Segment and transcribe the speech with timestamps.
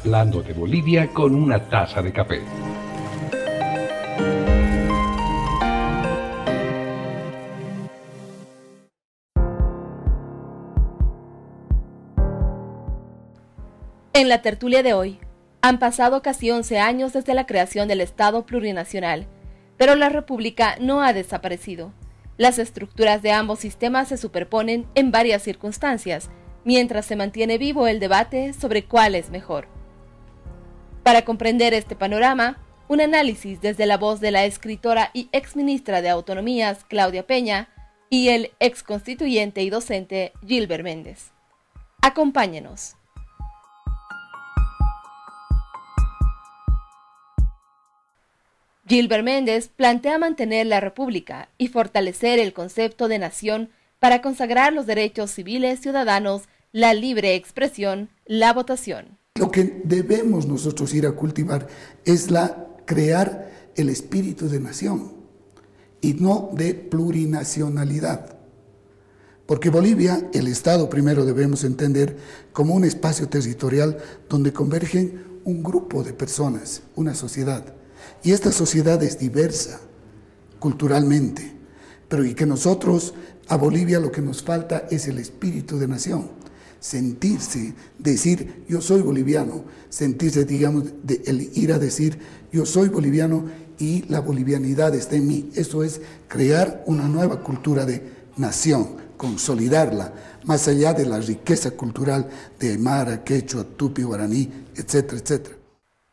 [0.00, 2.40] hablando de Bolivia con una taza de café.
[14.14, 15.18] En la tertulia de hoy,
[15.60, 19.26] han pasado casi 11 años desde la creación del Estado plurinacional,
[19.76, 21.92] pero la República no ha desaparecido.
[22.38, 26.30] Las estructuras de ambos sistemas se superponen en varias circunstancias,
[26.64, 29.79] mientras se mantiene vivo el debate sobre cuál es mejor.
[31.02, 36.10] Para comprender este panorama, un análisis desde la voz de la escritora y exministra de
[36.10, 37.68] Autonomías, Claudia Peña,
[38.10, 41.30] y el ex constituyente y docente Gilbert Méndez.
[42.02, 42.96] Acompáñenos.
[48.88, 53.70] Gilbert Méndez plantea mantener la República y fortalecer el concepto de nación
[54.00, 59.19] para consagrar los derechos civiles ciudadanos, la libre expresión, la votación.
[59.40, 61.66] Lo que debemos nosotros ir a cultivar
[62.04, 65.14] es la crear el espíritu de nación
[66.02, 68.36] y no de plurinacionalidad.
[69.46, 72.18] Porque Bolivia, el Estado primero debemos entender
[72.52, 73.96] como un espacio territorial
[74.28, 77.64] donde convergen un grupo de personas, una sociedad
[78.22, 79.80] y esta sociedad es diversa
[80.58, 81.50] culturalmente,
[82.10, 83.14] pero y que nosotros
[83.48, 86.28] a Bolivia lo que nos falta es el espíritu de nación,
[86.80, 92.18] sentirse, decir yo soy boliviano, sentirse, digamos, de, el ir a decir
[92.52, 93.44] yo soy boliviano
[93.78, 95.50] y la bolivianidad está en mí.
[95.54, 98.02] Eso es crear una nueva cultura de
[98.36, 100.12] nación, consolidarla,
[100.44, 105.56] más allá de la riqueza cultural de Aymara, Quechua, Tupi, Guaraní, etcétera, etcétera.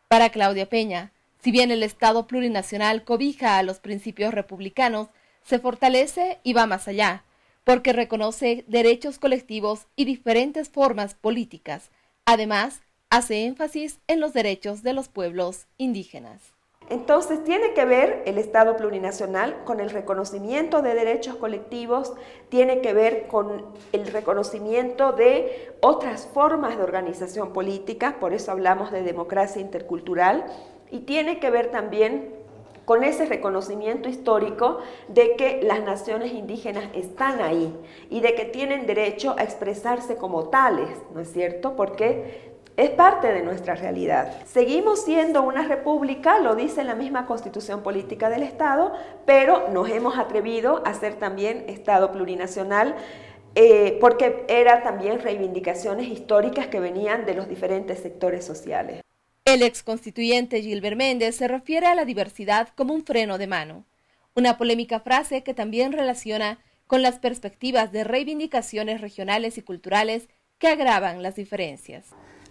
[0.08, 1.12] Para Claudia Peña,
[1.44, 5.08] si bien el Estado plurinacional cobija a los principios republicanos,
[5.44, 7.24] se fortalece y va más allá,
[7.68, 11.92] porque reconoce derechos colectivos y diferentes formas políticas.
[12.26, 12.80] Además,
[13.10, 16.54] hace énfasis en los derechos de los pueblos indígenas.
[16.90, 22.14] Entonces tiene que ver el Estado plurinacional con el reconocimiento de derechos colectivos,
[22.48, 28.94] tiene que ver con el reconocimiento de otras formas de organización política, por eso hablamos
[28.94, 30.46] de democracia intercultural,
[30.90, 32.37] y tiene que ver también
[32.88, 37.76] con ese reconocimiento histórico de que las naciones indígenas están ahí
[38.10, 41.76] y de que tienen derecho a expresarse como tales, ¿no es cierto?
[41.76, 44.42] Porque es parte de nuestra realidad.
[44.46, 48.94] Seguimos siendo una república, lo dice la misma constitución política del Estado,
[49.26, 52.96] pero nos hemos atrevido a ser también Estado plurinacional.
[53.60, 59.02] Eh, porque eran también reivindicaciones históricas que venían de los diferentes sectores sociales.
[59.48, 63.86] El ex constituyente Gilbert Méndez se refiere a la diversidad como un freno de mano,
[64.36, 70.28] una polémica frase que también relaciona con las perspectivas de reivindicaciones regionales y culturales
[70.58, 72.08] que agravan las diferencias.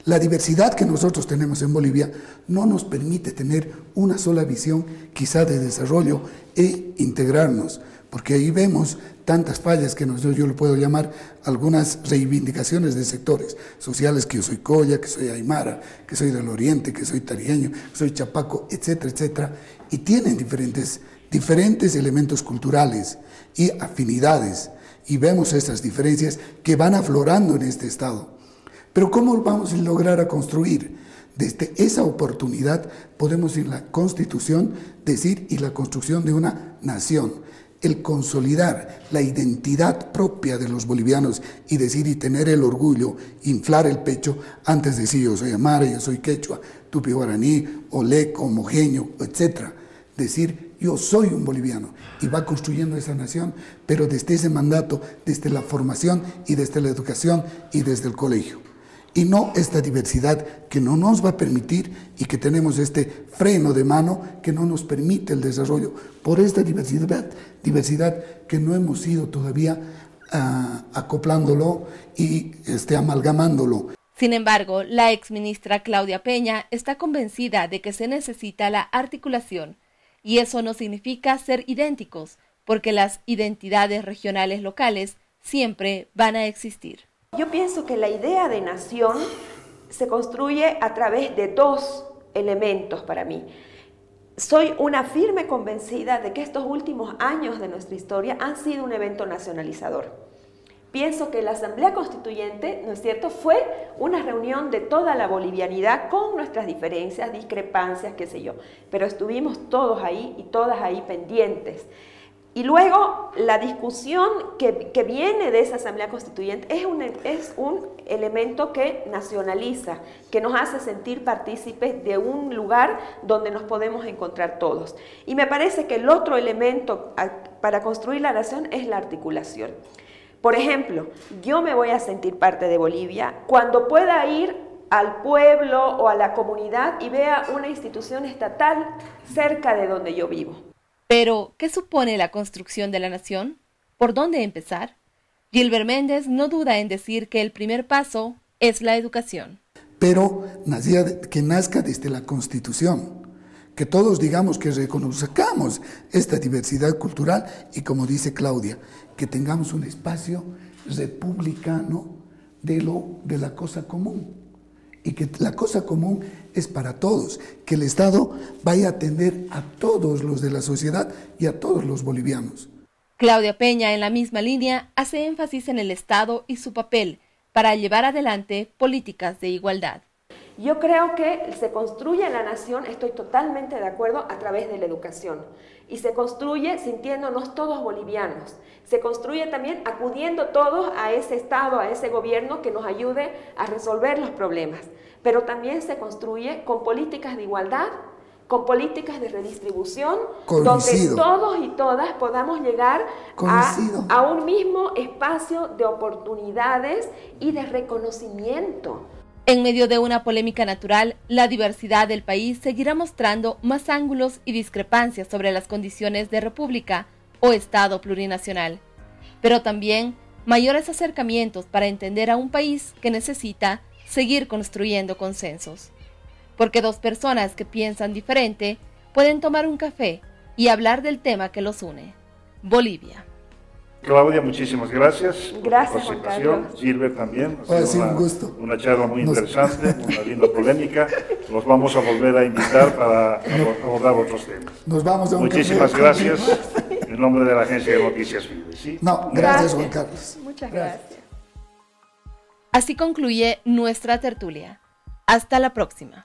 [0.06, 2.10] La diversidad que nosotros tenemos en Bolivia
[2.48, 6.22] no nos permite tener una sola visión quizá de desarrollo
[6.54, 11.12] e integrarnos, porque ahí vemos tantas fallas que yo lo puedo llamar
[11.44, 16.48] algunas reivindicaciones de sectores sociales, que yo soy Coya, que soy Aymara, que soy del
[16.48, 19.56] Oriente, que soy Tarieño, que soy Chapaco, etcétera, etcétera,
[19.90, 21.00] y tienen diferentes,
[21.30, 23.18] diferentes elementos culturales
[23.56, 24.70] y afinidades,
[25.08, 28.36] y vemos estas diferencias que van aflorando en este Estado.
[28.92, 30.96] Pero ¿cómo vamos a lograr a construir?
[31.36, 34.72] Desde esa oportunidad podemos en la Constitución
[35.04, 37.44] decir y la construcción de una nación
[37.82, 43.86] el consolidar la identidad propia de los bolivianos y decir y tener el orgullo, inflar
[43.86, 46.60] el pecho antes de decir yo soy amara, yo soy quechua,
[46.90, 49.70] tupi guaraní, oleco, mojeño, etc.
[50.16, 53.54] Decir yo soy un boliviano y va construyendo esa nación,
[53.86, 58.66] pero desde ese mandato, desde la formación y desde la educación y desde el colegio
[59.16, 63.72] y no esta diversidad que no nos va a permitir y que tenemos este freno
[63.72, 67.30] de mano que no nos permite el desarrollo por esta diversidad,
[67.62, 69.80] diversidad que no hemos ido todavía
[70.32, 73.88] ah, acoplándolo y este, amalgamándolo.
[74.18, 79.78] Sin embargo, la exministra Claudia Peña está convencida de que se necesita la articulación
[80.22, 87.00] y eso no significa ser idénticos, porque las identidades regionales locales siempre van a existir.
[87.32, 89.16] Yo pienso que la idea de nación
[89.90, 93.44] se construye a través de dos elementos para mí.
[94.36, 98.92] Soy una firme convencida de que estos últimos años de nuestra historia han sido un
[98.92, 100.12] evento nacionalizador.
[100.92, 103.56] Pienso que la Asamblea Constituyente, ¿no es cierto?, fue
[103.98, 108.54] una reunión de toda la bolivianidad con nuestras diferencias, discrepancias, qué sé yo,
[108.90, 111.86] pero estuvimos todos ahí y todas ahí pendientes.
[112.56, 118.72] Y luego la discusión que, viene de esa Asamblea Constituyente es un, es un elemento
[118.72, 119.98] que nacionaliza,
[120.30, 124.96] que nos hace sentir partícipes de un lugar donde nos podemos encontrar todos.
[125.26, 127.14] Y me parece que el otro elemento
[127.60, 129.72] para construir la nación es la articulación.
[130.40, 131.08] Por ejemplo,
[131.42, 134.56] yo me voy a sentir parte de Bolivia cuando pueda ir
[134.88, 138.88] al pueblo o a la comunidad y vea una institución estatal
[139.26, 140.54] cerca de donde yo vivo.
[141.08, 143.58] Pero, ¿qué supone la construcción de la nación?
[143.96, 144.96] ¿Por dónde empezar?
[145.52, 149.60] Gilbert Méndez no duda en decir que el primer paso es la educación.
[149.98, 150.44] Pero
[151.30, 153.22] que nazca desde la Constitución,
[153.74, 155.80] que todos digamos que reconozcamos
[156.10, 158.78] esta diversidad cultural y como dice Claudia,
[159.16, 160.44] que tengamos un espacio
[160.86, 162.16] republicano
[162.62, 164.45] de, lo, de la cosa común
[165.06, 169.62] y que la cosa común es para todos, que el Estado vaya a atender a
[169.62, 172.68] todos los de la sociedad y a todos los bolivianos.
[173.16, 177.20] Claudia Peña, en la misma línea, hace énfasis en el Estado y su papel
[177.52, 180.02] para llevar adelante políticas de igualdad.
[180.58, 184.86] Yo creo que se construye la nación, estoy totalmente de acuerdo, a través de la
[184.86, 185.44] educación.
[185.88, 188.56] Y se construye sintiéndonos todos bolivianos.
[188.84, 193.66] Se construye también acudiendo todos a ese Estado, a ese gobierno que nos ayude a
[193.66, 194.80] resolver los problemas.
[195.22, 197.88] Pero también se construye con políticas de igualdad,
[198.48, 200.18] con políticas de redistribución,
[200.48, 203.04] donde todos y todas podamos llegar
[203.36, 203.76] a,
[204.08, 207.10] a un mismo espacio de oportunidades
[207.40, 209.00] y de reconocimiento.
[209.48, 214.50] En medio de una polémica natural, la diversidad del país seguirá mostrando más ángulos y
[214.50, 217.06] discrepancias sobre las condiciones de república
[217.38, 218.80] o Estado plurinacional,
[219.40, 220.16] pero también
[220.46, 225.90] mayores acercamientos para entender a un país que necesita seguir construyendo consensos.
[226.56, 228.78] Porque dos personas que piensan diferente
[229.14, 230.22] pueden tomar un café
[230.56, 232.14] y hablar del tema que los une.
[232.64, 233.24] Bolivia.
[234.06, 235.52] Claudia, muchísimas gracias.
[235.64, 236.68] Gracias, por participación.
[236.76, 237.58] Gilbert también.
[237.68, 238.56] Ha sido una, un gusto.
[238.60, 241.08] Una charla muy interesante, una linda polémica.
[241.50, 243.40] Nos vamos a volver a invitar para
[243.82, 244.72] abordar otros temas.
[244.86, 246.40] Nos vamos a un Muchísimas gracias.
[247.08, 248.76] En nombre de la Agencia de Noticias Vive.
[248.76, 248.98] ¿sí?
[249.02, 250.38] No, gracias, Juan Carlos.
[250.44, 251.20] Muchas gracias.
[252.70, 254.80] Así concluye nuestra tertulia.
[255.26, 256.22] Hasta la próxima.